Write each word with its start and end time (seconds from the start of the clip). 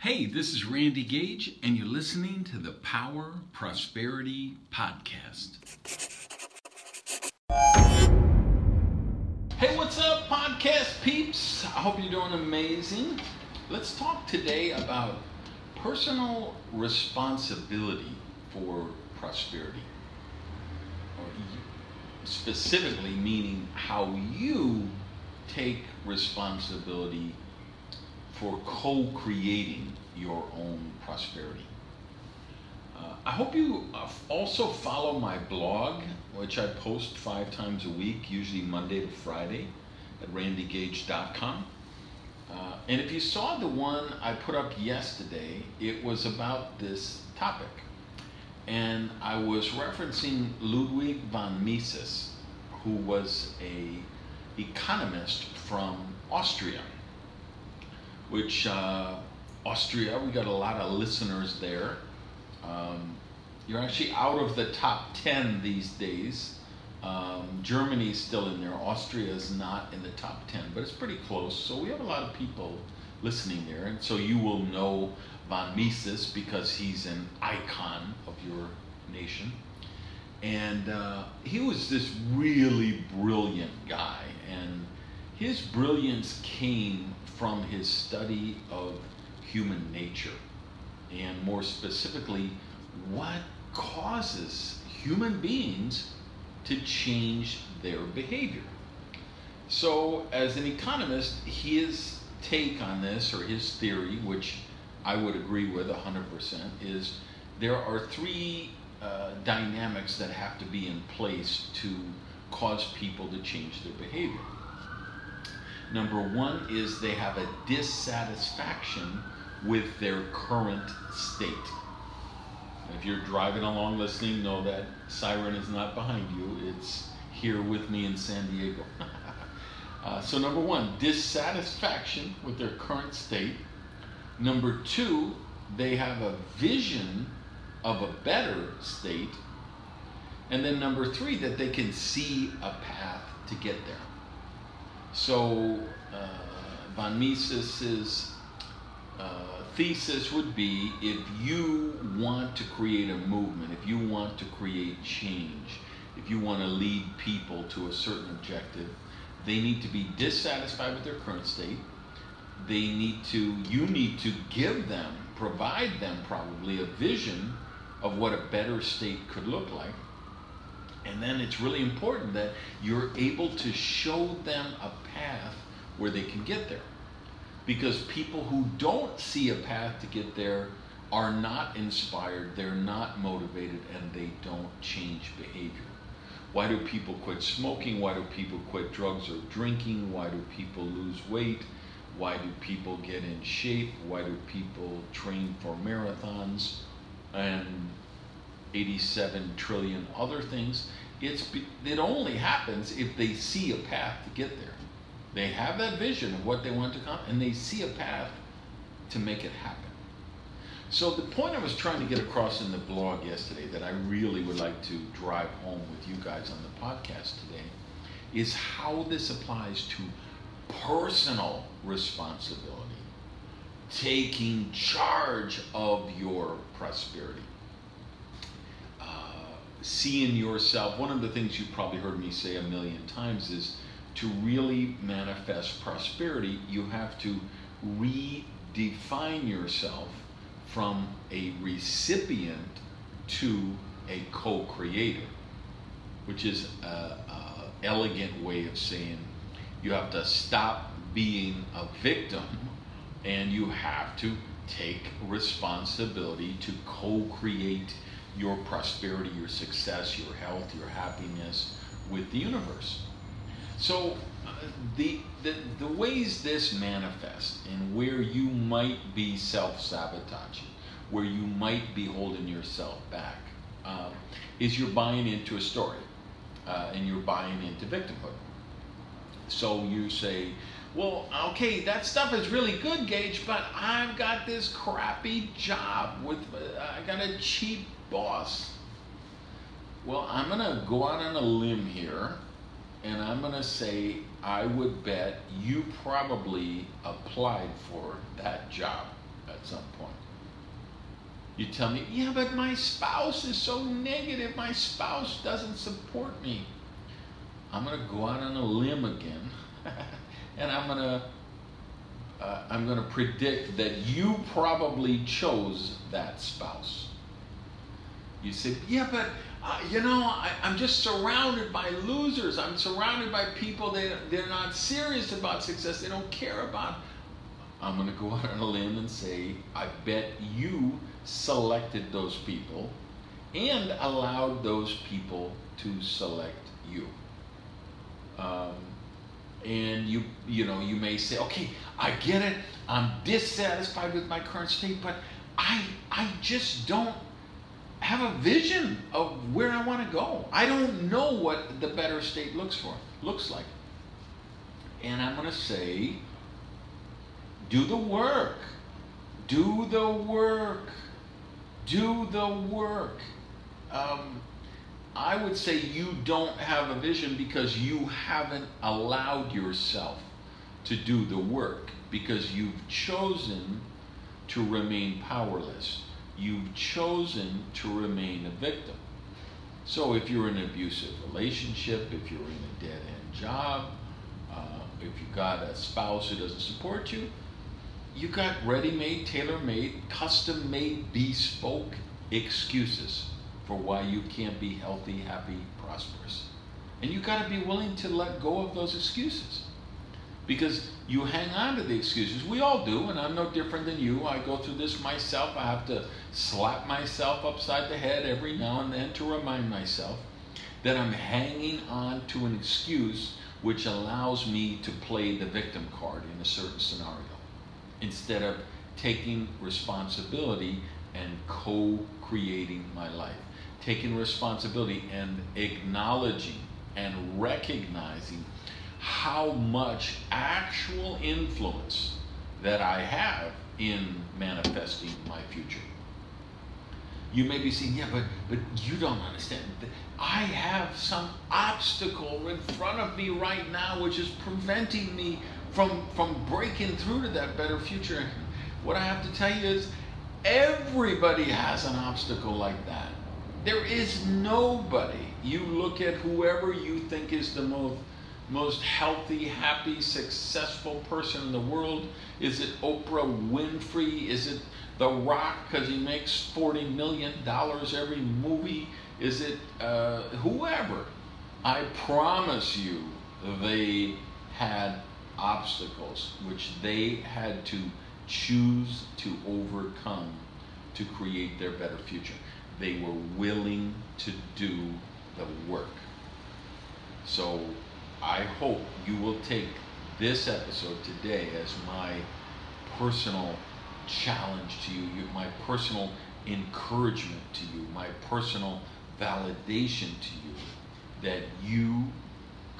Hey, 0.00 0.26
this 0.26 0.54
is 0.54 0.64
Randy 0.64 1.02
Gage, 1.02 1.56
and 1.64 1.76
you're 1.76 1.84
listening 1.84 2.44
to 2.52 2.56
the 2.56 2.70
Power 2.70 3.32
Prosperity 3.52 4.56
Podcast. 4.72 5.56
Hey, 9.56 9.76
what's 9.76 9.98
up, 9.98 10.28
podcast 10.28 11.02
peeps? 11.02 11.64
I 11.64 11.80
hope 11.80 11.98
you're 11.98 12.12
doing 12.12 12.32
amazing. 12.32 13.18
Let's 13.70 13.98
talk 13.98 14.28
today 14.28 14.70
about 14.70 15.16
personal 15.74 16.54
responsibility 16.72 18.12
for 18.52 18.86
prosperity. 19.18 19.82
Specifically, 22.22 23.16
meaning 23.16 23.66
how 23.74 24.16
you 24.32 24.88
take 25.48 25.78
responsibility 26.06 27.34
for 28.40 28.58
co 28.64 29.06
creating 29.14 29.92
your 30.16 30.44
own 30.56 30.92
prosperity. 31.04 31.66
Uh, 32.96 33.14
I 33.24 33.30
hope 33.30 33.54
you 33.54 33.84
uh, 33.94 34.08
also 34.28 34.68
follow 34.68 35.18
my 35.18 35.38
blog, 35.38 36.02
which 36.34 36.58
I 36.58 36.66
post 36.66 37.16
five 37.16 37.50
times 37.50 37.86
a 37.86 37.90
week, 37.90 38.30
usually 38.30 38.62
Monday 38.62 39.00
to 39.00 39.08
Friday, 39.08 39.68
at 40.22 40.28
randygage.com. 40.34 41.66
Uh, 42.50 42.76
and 42.88 43.00
if 43.00 43.12
you 43.12 43.20
saw 43.20 43.58
the 43.58 43.68
one 43.68 44.12
I 44.22 44.34
put 44.34 44.54
up 44.54 44.72
yesterday, 44.78 45.62
it 45.80 46.02
was 46.02 46.26
about 46.26 46.78
this 46.78 47.22
topic. 47.36 47.68
And 48.66 49.10
I 49.22 49.38
was 49.38 49.68
referencing 49.70 50.50
Ludwig 50.60 51.20
von 51.30 51.64
Mises, 51.64 52.30
who 52.82 52.90
was 52.90 53.54
a 53.62 53.98
economist 54.60 55.44
from 55.56 56.14
Austria 56.30 56.80
which 58.30 58.66
uh, 58.66 59.16
Austria, 59.64 60.18
we 60.18 60.30
got 60.30 60.46
a 60.46 60.52
lot 60.52 60.76
of 60.76 60.92
listeners 60.92 61.58
there. 61.60 61.96
Um, 62.64 63.16
you're 63.66 63.80
actually 63.80 64.12
out 64.12 64.38
of 64.38 64.56
the 64.56 64.72
top 64.72 65.14
10 65.14 65.62
these 65.62 65.90
days. 65.92 66.58
Um, 67.02 67.60
Germany's 67.62 68.18
still 68.20 68.48
in 68.48 68.60
there. 68.60 68.74
Austria 68.74 69.32
is 69.32 69.54
not 69.54 69.92
in 69.92 70.02
the 70.02 70.10
top 70.10 70.50
10, 70.50 70.72
but 70.74 70.82
it's 70.82 70.92
pretty 70.92 71.18
close. 71.26 71.56
So 71.56 71.78
we 71.78 71.88
have 71.90 72.00
a 72.00 72.04
lot 72.04 72.22
of 72.22 72.34
people 72.34 72.78
listening 73.22 73.64
there. 73.68 73.86
And 73.86 74.02
so 74.02 74.16
you 74.16 74.38
will 74.38 74.60
know 74.60 75.12
von 75.48 75.76
Mises 75.76 76.30
because 76.32 76.74
he's 76.74 77.06
an 77.06 77.28
icon 77.40 78.14
of 78.26 78.34
your 78.46 78.68
nation. 79.12 79.52
And 80.42 80.88
uh, 80.88 81.24
he 81.44 81.60
was 81.60 81.88
this 81.90 82.10
really 82.32 83.04
brilliant 83.16 83.72
guy. 83.88 84.22
And 84.50 84.86
his 85.38 85.60
brilliance 85.60 86.40
came 86.42 87.14
from 87.36 87.62
his 87.62 87.88
study 87.88 88.56
of 88.72 88.94
human 89.40 89.92
nature, 89.92 90.36
and 91.12 91.40
more 91.44 91.62
specifically, 91.62 92.50
what 93.10 93.40
causes 93.72 94.80
human 95.02 95.40
beings 95.40 96.12
to 96.64 96.80
change 96.80 97.60
their 97.82 98.00
behavior. 98.00 98.62
So, 99.68 100.26
as 100.32 100.56
an 100.56 100.66
economist, 100.66 101.44
his 101.44 102.18
take 102.42 102.82
on 102.82 103.00
this, 103.00 103.32
or 103.32 103.44
his 103.44 103.76
theory, 103.76 104.16
which 104.16 104.56
I 105.04 105.16
would 105.16 105.36
agree 105.36 105.70
with 105.70 105.88
100%, 105.88 106.24
is 106.82 107.20
there 107.60 107.76
are 107.76 108.06
three 108.08 108.70
uh, 109.00 109.30
dynamics 109.44 110.18
that 110.18 110.30
have 110.30 110.58
to 110.58 110.64
be 110.64 110.88
in 110.88 111.00
place 111.16 111.68
to 111.74 111.88
cause 112.50 112.92
people 112.94 113.28
to 113.28 113.38
change 113.42 113.84
their 113.84 113.92
behavior. 113.92 114.40
Number 115.92 116.20
one 116.20 116.66
is 116.70 117.00
they 117.00 117.14
have 117.14 117.38
a 117.38 117.48
dissatisfaction 117.66 119.22
with 119.64 119.98
their 119.98 120.24
current 120.32 120.90
state. 121.12 121.48
If 122.96 123.04
you're 123.04 123.20
driving 123.24 123.62
along 123.62 123.98
listening, 123.98 124.42
know 124.42 124.62
that 124.64 124.84
siren 125.08 125.54
is 125.54 125.68
not 125.68 125.94
behind 125.94 126.30
you, 126.36 126.68
it's 126.68 127.08
here 127.32 127.62
with 127.62 127.90
me 127.90 128.06
in 128.06 128.16
San 128.16 128.50
Diego. 128.50 128.82
uh, 130.04 130.20
so, 130.20 130.38
number 130.38 130.60
one, 130.60 130.94
dissatisfaction 130.98 132.34
with 132.44 132.58
their 132.58 132.70
current 132.76 133.14
state. 133.14 133.56
Number 134.38 134.78
two, 134.84 135.34
they 135.76 135.96
have 135.96 136.22
a 136.22 136.36
vision 136.56 137.26
of 137.84 138.02
a 138.02 138.12
better 138.24 138.68
state. 138.80 139.34
And 140.50 140.64
then 140.64 140.80
number 140.80 141.12
three, 141.12 141.36
that 141.38 141.58
they 141.58 141.68
can 141.68 141.92
see 141.92 142.52
a 142.62 142.70
path 142.70 143.22
to 143.48 143.54
get 143.56 143.76
there. 143.86 143.96
So, 145.12 145.80
uh, 146.12 146.28
von 146.94 147.18
Mises's 147.18 148.32
uh, 149.18 149.62
thesis 149.74 150.32
would 150.32 150.54
be 150.54 150.92
if 151.02 151.18
you 151.40 151.98
want 152.16 152.56
to 152.56 152.64
create 152.64 153.10
a 153.10 153.16
movement, 153.16 153.72
if 153.72 153.88
you 153.88 153.98
want 153.98 154.38
to 154.38 154.44
create 154.44 155.02
change, 155.02 155.80
if 156.16 156.28
you 156.28 156.38
want 156.38 156.60
to 156.60 156.66
lead 156.66 157.04
people 157.16 157.64
to 157.64 157.88
a 157.88 157.92
certain 157.92 158.30
objective, 158.30 158.88
they 159.46 159.60
need 159.60 159.80
to 159.82 159.88
be 159.88 160.08
dissatisfied 160.16 160.94
with 160.94 161.04
their 161.04 161.14
current 161.14 161.46
state. 161.46 161.78
They 162.66 162.80
need 162.80 163.24
to, 163.26 163.38
you 163.38 163.86
need 163.86 164.18
to 164.20 164.32
give 164.50 164.88
them, 164.88 165.12
provide 165.36 166.00
them 166.00 166.18
probably 166.26 166.82
a 166.82 166.84
vision 166.84 167.54
of 168.02 168.18
what 168.18 168.34
a 168.34 168.42
better 168.50 168.80
state 168.80 169.20
could 169.30 169.46
look 169.46 169.72
like 169.72 169.94
and 171.04 171.22
then 171.22 171.40
it's 171.40 171.60
really 171.60 171.82
important 171.82 172.32
that 172.34 172.50
you're 172.82 173.10
able 173.16 173.54
to 173.56 173.72
show 173.72 174.36
them 174.44 174.66
a 174.82 174.90
path 175.14 175.54
where 175.96 176.10
they 176.10 176.22
can 176.22 176.44
get 176.44 176.68
there. 176.68 176.80
Because 177.66 178.02
people 178.02 178.44
who 178.44 178.64
don't 178.78 179.18
see 179.20 179.50
a 179.50 179.54
path 179.54 180.00
to 180.00 180.06
get 180.06 180.34
there 180.34 180.68
are 181.12 181.32
not 181.32 181.76
inspired, 181.76 182.56
they're 182.56 182.74
not 182.74 183.20
motivated, 183.20 183.80
and 183.94 184.12
they 184.12 184.30
don't 184.42 184.80
change 184.80 185.32
behavior. 185.36 185.82
Why 186.52 186.68
do 186.68 186.78
people 186.86 187.14
quit 187.14 187.42
smoking? 187.42 188.00
Why 188.00 188.14
do 188.14 188.22
people 188.34 188.58
quit 188.70 188.92
drugs 188.92 189.28
or 189.28 189.36
drinking? 189.50 190.12
Why 190.12 190.28
do 190.28 190.42
people 190.56 190.84
lose 190.84 191.26
weight? 191.28 191.62
Why 192.16 192.36
do 192.38 192.48
people 192.60 192.96
get 192.98 193.22
in 193.22 193.42
shape? 193.42 193.92
Why 194.06 194.22
do 194.22 194.34
people 194.46 195.02
train 195.12 195.54
for 195.60 195.76
marathons? 195.84 196.80
And 197.34 197.90
87 198.74 199.52
trillion 199.56 200.06
other 200.16 200.42
things. 200.42 200.88
It's, 201.20 201.50
it 201.84 201.98
only 201.98 202.34
happens 202.34 202.96
if 202.96 203.16
they 203.16 203.34
see 203.34 203.72
a 203.72 203.76
path 203.88 204.16
to 204.24 204.30
get 204.30 204.50
there. 204.60 204.74
They 205.34 205.48
have 205.48 205.78
that 205.78 205.98
vision 205.98 206.34
of 206.34 206.46
what 206.46 206.62
they 206.62 206.70
want 206.70 206.94
to 206.94 207.00
come, 207.00 207.18
and 207.28 207.40
they 207.40 207.52
see 207.52 207.82
a 207.82 207.88
path 207.88 208.30
to 209.10 209.18
make 209.18 209.44
it 209.44 209.52
happen. 209.52 209.84
So 210.90 211.10
the 211.10 211.22
point 211.22 211.54
I 211.54 211.58
was 211.58 211.76
trying 211.76 212.00
to 212.00 212.06
get 212.06 212.18
across 212.18 212.62
in 212.62 212.72
the 212.72 212.78
blog 212.78 213.24
yesterday 213.24 213.66
that 213.68 213.82
I 213.82 213.90
really 213.90 214.42
would 214.42 214.58
like 214.58 214.82
to 214.84 214.98
drive 215.12 215.50
home 215.62 215.82
with 215.90 216.08
you 216.08 216.22
guys 216.24 216.50
on 216.50 216.58
the 216.62 216.80
podcast 216.80 217.34
today 217.46 217.64
is 218.32 218.54
how 218.54 219.02
this 219.04 219.30
applies 219.30 219.86
to 219.88 220.02
personal 220.86 221.64
responsibility, 221.84 222.72
taking 223.90 224.70
charge 224.72 225.60
of 225.74 226.10
your 226.18 226.56
prosperity 226.78 227.42
seeing 229.82 230.36
yourself, 230.36 230.98
one 230.98 231.10
of 231.10 231.20
the 231.20 231.28
things 231.28 231.58
you've 231.58 231.72
probably 231.72 231.98
heard 231.98 232.18
me 232.18 232.30
say 232.30 232.56
a 232.56 232.62
million 232.62 233.06
times 233.06 233.50
is 233.50 233.76
to 234.16 234.28
really 234.42 234.96
manifest 235.02 235.80
prosperity, 235.82 236.58
you 236.68 236.86
have 236.86 237.18
to 237.20 237.36
redefine 237.86 239.48
yourself 239.48 240.08
from 240.66 241.08
a 241.30 241.54
recipient 241.60 242.80
to 243.26 243.76
a 244.08 244.22
co 244.32 244.64
creator, 244.64 245.26
which 246.26 246.44
is 246.44 246.68
an 246.82 247.12
elegant 247.82 248.42
way 248.42 248.66
of 248.66 248.76
saying 248.76 249.18
you 249.82 249.92
have 249.92 250.10
to 250.10 250.24
stop 250.24 250.92
being 251.14 251.64
a 251.74 251.86
victim 252.02 252.44
and 253.24 253.52
you 253.52 253.66
have 253.66 254.16
to 254.16 254.36
take 254.66 255.02
responsibility 255.26 256.56
to 256.60 256.72
co 256.84 257.22
create 257.40 257.94
your 258.38 258.56
prosperity, 258.58 259.30
your 259.38 259.48
success, 259.48 260.18
your 260.18 260.34
health, 260.34 260.74
your 260.74 260.88
happiness 260.88 261.76
with 262.10 262.30
the 262.30 262.38
universe. 262.38 263.02
So, 263.78 264.16
uh, 264.46 264.50
the, 264.96 265.20
the, 265.42 265.54
the 265.78 265.86
ways 265.86 266.42
this 266.42 266.78
manifests 266.78 267.58
and 267.70 267.94
where 267.94 268.20
you 268.20 268.44
might 268.44 268.98
be 269.14 269.36
self 269.36 269.80
sabotaging, 269.80 270.66
where 271.10 271.24
you 271.24 271.46
might 271.46 271.94
be 271.94 272.06
holding 272.06 272.48
yourself 272.48 272.98
back, 273.10 273.36
uh, 273.84 274.10
is 274.58 274.78
you're 274.78 274.90
buying 274.90 275.26
into 275.26 275.56
a 275.56 275.60
story 275.60 275.98
uh, 276.66 276.90
and 276.92 277.06
you're 277.06 277.20
buying 277.20 277.62
into 277.62 277.86
victimhood. 277.86 278.34
So 279.48 279.84
you 279.84 280.10
say, 280.10 280.48
well, 280.94 281.28
okay, 281.50 281.80
that 281.84 282.04
stuff 282.04 282.32
is 282.32 282.48
really 282.48 282.78
good, 282.78 283.06
Gage, 283.06 283.46
but 283.46 283.62
I've 283.74 284.16
got 284.16 284.46
this 284.46 284.68
crappy 284.68 285.50
job 285.56 286.24
with, 286.24 286.38
uh, 286.54 286.82
I 286.96 287.06
got 287.06 287.24
a 287.24 287.38
cheap 287.38 287.86
boss. 288.10 288.72
Well, 290.04 290.26
I'm 290.30 290.48
going 290.48 290.60
to 290.60 290.84
go 290.88 291.08
out 291.08 291.20
on 291.20 291.36
a 291.36 291.40
limb 291.40 291.86
here 291.86 292.32
and 293.04 293.22
I'm 293.22 293.40
going 293.40 293.52
to 293.52 293.62
say 293.62 294.16
I 294.42 294.66
would 294.66 295.04
bet 295.04 295.40
you 295.60 295.84
probably 296.02 296.86
applied 297.04 297.70
for 297.90 298.16
that 298.36 298.70
job 298.70 299.06
at 299.48 299.64
some 299.66 299.82
point. 299.98 300.12
You 301.56 301.66
tell 301.66 301.90
me, 301.90 302.04
yeah, 302.10 302.32
but 302.32 302.54
my 302.54 302.74
spouse 302.74 303.44
is 303.44 303.56
so 303.56 303.82
negative. 303.82 304.54
My 304.54 304.72
spouse 304.72 305.42
doesn't 305.42 305.76
support 305.76 306.40
me. 306.42 306.66
I'm 307.72 307.84
going 307.84 307.98
to 308.00 308.06
go 308.06 308.26
out 308.26 308.40
on 308.40 308.56
a 308.56 308.64
limb 308.64 309.04
again, 309.04 309.50
and 310.56 310.70
I'm 310.70 310.86
going 310.86 310.98
to 310.98 311.22
uh, 312.40 312.62
I'm 312.70 312.86
going 312.86 312.98
to 312.98 313.10
predict 313.10 313.76
that 313.78 313.96
you 314.06 314.36
probably 314.52 315.24
chose 315.24 315.98
that 316.12 316.40
spouse. 316.40 317.07
You 318.42 318.52
say, 318.52 318.76
yeah, 318.88 319.08
but 319.10 319.26
uh, 319.62 319.80
you 319.90 320.00
know, 320.00 320.22
I, 320.22 320.50
am 320.62 320.76
just 320.76 321.00
surrounded 321.00 321.72
by 321.72 321.88
losers. 321.90 322.58
I'm 322.58 322.76
surrounded 322.76 323.32
by 323.32 323.46
people 323.56 323.90
that 323.92 324.30
they're 324.30 324.46
not 324.46 324.74
serious 324.74 325.32
about 325.32 325.64
success. 325.64 326.00
They 326.00 326.08
don't 326.08 326.30
care 326.30 326.68
about. 326.68 326.96
I'm 327.82 327.96
going 327.96 328.08
to 328.08 328.14
go 328.14 328.30
out 328.32 328.48
on 328.50 328.58
a 328.58 328.64
limb 328.64 328.98
and 328.98 329.10
say, 329.10 329.54
I 329.74 329.88
bet 330.04 330.26
you 330.54 330.98
selected 331.24 332.12
those 332.12 332.36
people 332.36 332.90
and 333.54 333.94
allowed 334.00 334.62
those 334.62 334.94
people 335.08 335.52
to 335.78 336.02
select 336.02 336.56
you. 336.90 337.06
Um, 338.38 338.74
and 339.64 340.06
you 340.06 340.22
you 340.46 340.64
know 340.64 340.80
you 340.80 340.96
may 340.96 341.16
say 341.16 341.36
okay 341.38 341.68
i 341.98 342.12
get 342.20 342.42
it 342.42 342.56
i'm 342.88 343.10
dissatisfied 343.24 344.14
with 344.14 344.24
my 344.26 344.38
current 344.38 344.70
state 344.70 344.98
but 345.02 345.16
i 345.56 345.82
i 346.12 346.30
just 346.40 346.86
don't 346.86 347.14
have 348.08 348.22
a 348.22 348.38
vision 348.38 348.96
of 349.12 349.54
where 349.54 349.70
i 349.70 349.84
want 349.84 350.02
to 350.02 350.10
go. 350.10 350.48
I 350.50 350.64
don't 350.64 351.10
know 351.10 351.34
what 351.34 351.78
the 351.78 351.88
better 351.88 352.22
state 352.22 352.56
looks 352.56 352.74
for 352.74 352.94
looks 353.22 353.50
like. 353.50 353.66
And 355.02 355.20
i'm 355.20 355.36
going 355.36 355.46
to 355.46 355.54
say 355.54 356.14
do 357.68 357.84
the 357.84 357.98
work. 357.98 358.56
Do 359.46 359.86
the 359.90 360.08
work. 360.08 360.88
Do 361.84 362.26
the 362.32 362.48
work. 362.48 363.18
Um, 363.90 364.40
I 365.14 365.36
would 365.36 365.58
say 365.58 365.78
you 365.78 366.16
don't 366.24 366.56
have 366.56 366.88
a 366.88 366.98
vision 366.98 367.36
because 367.36 367.76
you 367.76 368.06
haven't 368.06 368.66
allowed 368.82 369.52
yourself 369.52 370.18
to 370.84 370.96
do 370.96 371.26
the 371.26 371.36
work 371.36 371.90
because 372.10 372.54
you've 372.54 372.88
chosen 372.88 373.82
to 374.48 374.64
remain 374.64 375.20
powerless. 375.20 376.04
You've 376.38 376.74
chosen 376.74 377.64
to 377.74 378.00
remain 378.00 378.46
a 378.46 378.50
victim. 378.50 378.94
So 379.84 380.14
if 380.14 380.30
you're 380.30 380.48
in 380.48 380.56
an 380.58 380.64
abusive 380.66 381.10
relationship, 381.26 382.12
if 382.12 382.30
you're 382.30 382.40
in 382.40 382.46
a 382.46 382.84
dead 382.84 383.00
end 383.00 383.32
job, 383.32 383.86
uh, 384.52 384.80
if 385.00 385.20
you've 385.20 385.34
got 385.34 385.62
a 385.62 385.74
spouse 385.74 386.30
who 386.30 386.36
doesn't 386.36 386.60
support 386.60 387.10
you, 387.10 387.30
you've 388.14 388.32
got 388.32 388.54
ready 388.66 388.90
made, 388.90 389.26
tailor 389.26 389.58
made, 389.58 389.94
custom 390.08 390.70
made, 390.70 391.12
bespoke 391.12 391.94
excuses 392.30 393.26
for 393.66 393.76
why 393.76 394.02
you 394.02 394.22
can't 394.28 394.58
be 394.60 394.74
healthy, 394.74 395.18
happy, 395.18 395.58
prosperous. 395.82 396.48
And 397.02 397.10
you've 397.10 397.24
got 397.24 397.44
to 397.44 397.50
be 397.50 397.60
willing 397.60 397.96
to 397.96 398.08
let 398.08 398.40
go 398.40 398.66
of 398.66 398.74
those 398.74 398.94
excuses. 398.94 399.62
Because 400.48 400.90
you 401.06 401.24
hang 401.24 401.50
on 401.50 401.76
to 401.76 401.84
the 401.84 401.96
excuses. 401.96 402.42
We 402.44 402.60
all 402.60 402.84
do, 402.84 403.10
and 403.10 403.20
I'm 403.20 403.36
no 403.36 403.50
different 403.50 403.86
than 403.86 404.00
you. 404.00 404.26
I 404.26 404.40
go 404.40 404.56
through 404.56 404.74
this 404.74 405.00
myself. 405.00 405.56
I 405.56 405.66
have 405.66 405.86
to 405.86 406.06
slap 406.32 406.88
myself 406.88 407.44
upside 407.44 407.88
the 407.88 407.96
head 407.96 408.26
every 408.26 408.56
now 408.56 408.80
and 408.80 408.92
then 408.92 409.12
to 409.12 409.30
remind 409.30 409.70
myself 409.70 410.18
that 410.82 410.96
I'm 410.96 411.12
hanging 411.12 411.80
on 411.88 412.26
to 412.28 412.46
an 412.46 412.56
excuse 412.56 413.36
which 413.62 413.86
allows 413.86 414.50
me 414.50 414.78
to 414.82 414.90
play 414.90 415.36
the 415.36 415.46
victim 415.46 415.86
card 415.94 416.24
in 416.34 416.40
a 416.40 416.44
certain 416.44 416.80
scenario 416.80 417.22
instead 418.00 418.42
of 418.42 418.56
taking 418.96 419.46
responsibility 419.60 420.80
and 421.14 421.30
co 421.46 422.00
creating 422.20 422.84
my 422.94 423.08
life 423.14 423.36
taking 423.80 424.16
responsibility 424.16 425.04
and 425.12 425.40
acknowledging 425.56 426.60
and 426.96 427.40
recognizing 427.40 428.44
how 429.08 429.52
much 429.52 430.16
actual 430.30 431.18
influence 431.22 432.18
that 432.62 432.82
I 432.82 433.00
have 433.00 433.52
in 433.78 434.06
manifesting 434.38 435.08
my 435.26 435.40
future. 435.50 435.80
You 437.32 437.44
may 437.44 437.58
be 437.58 437.70
saying, 437.70 437.94
yeah, 437.94 438.08
but, 438.12 438.24
but 438.50 438.58
you 438.84 438.96
don't 438.98 439.20
understand. 439.20 439.62
I 440.18 440.42
have 440.42 440.94
some 440.94 441.30
obstacle 441.50 442.48
in 442.48 442.58
front 442.76 443.00
of 443.00 443.16
me 443.16 443.30
right 443.30 443.70
now 443.72 444.02
which 444.02 444.18
is 444.18 444.28
preventing 444.28 445.16
me 445.16 445.40
from, 445.72 446.06
from 446.14 446.36
breaking 446.50 446.94
through 446.98 447.22
to 447.22 447.28
that 447.28 447.56
better 447.56 447.80
future. 447.80 448.24
What 448.84 448.96
I 448.96 449.04
have 449.04 449.24
to 449.24 449.32
tell 449.32 449.50
you 449.50 449.68
is 449.68 449.90
everybody 450.44 451.44
has 451.44 451.86
an 451.86 451.96
obstacle 451.96 452.54
like 452.54 452.86
that. 452.86 453.08
There 453.64 453.84
is 453.86 454.26
nobody. 454.26 455.28
You 455.42 455.60
look 455.60 456.02
at 456.02 456.14
whoever 456.14 456.74
you 456.74 457.00
think 457.00 457.32
is 457.32 457.54
the 457.54 457.62
most 457.62 457.98
most 458.50 458.82
healthy, 458.82 459.44
happy, 459.44 460.00
successful 460.00 460.96
person 461.08 461.42
in 461.42 461.52
the 461.52 461.60
world? 461.60 462.08
Is 462.40 462.60
it 462.60 462.80
Oprah 462.82 463.50
Winfrey? 463.50 464.28
Is 464.28 464.46
it 464.46 464.60
The 464.98 465.08
Rock 465.08 465.56
because 465.70 465.88
he 465.88 465.98
makes 465.98 466.50
$40 466.54 466.94
million 466.94 467.32
every 467.46 468.20
movie? 468.20 468.88
Is 469.20 469.40
it 469.40 469.58
uh, 469.80 470.22
whoever? 470.42 471.04
I 471.64 471.84
promise 472.06 472.76
you, 472.76 473.04
they 473.60 474.14
had 474.56 475.02
obstacles 475.38 476.32
which 476.48 476.80
they 476.82 477.16
had 477.16 477.64
to 477.66 477.78
choose 478.26 479.04
to 479.18 479.36
overcome 479.46 480.32
to 480.94 481.04
create 481.04 481.58
their 481.58 481.70
better 481.72 481.98
future 481.98 482.34
they 482.78 483.00
were 483.00 483.14
willing 483.36 483.94
to 484.18 484.32
do 484.54 484.92
the 485.36 485.46
work. 485.70 485.96
So 487.24 487.60
I 488.22 488.42
hope 488.58 488.80
you 489.06 489.16
will 489.16 489.38
take 489.40 489.68
this 490.18 490.48
episode 490.48 491.04
today 491.04 491.48
as 491.62 491.72
my 491.86 492.10
personal 492.98 493.54
challenge 494.06 494.84
to 494.86 494.92
you, 494.92 495.24
my 495.32 495.46
personal 495.66 496.10
encouragement 496.46 497.40
to 497.54 497.64
you, 497.66 497.86
my 497.94 498.06
personal 498.28 498.80
validation 499.20 500.08
to 500.20 500.34
you 500.44 500.54
that 501.22 501.42
you 501.62 502.04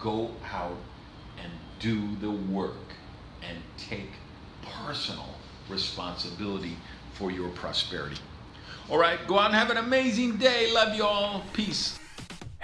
go 0.02 0.30
out 0.52 0.76
and 1.40 1.52
do 1.78 2.16
the 2.20 2.30
work 2.52 2.94
and 3.48 3.58
take 3.76 4.10
personal 4.82 5.34
responsibility 5.68 6.76
for 7.12 7.30
your 7.30 7.48
prosperity. 7.50 8.18
All 8.90 8.98
right, 8.98 9.18
go 9.28 9.38
out 9.38 9.46
and 9.46 9.54
have 9.54 9.70
an 9.70 9.76
amazing 9.76 10.36
day. 10.38 10.72
Love 10.72 10.96
you 10.96 11.04
all. 11.04 11.44
Peace. 11.52 11.98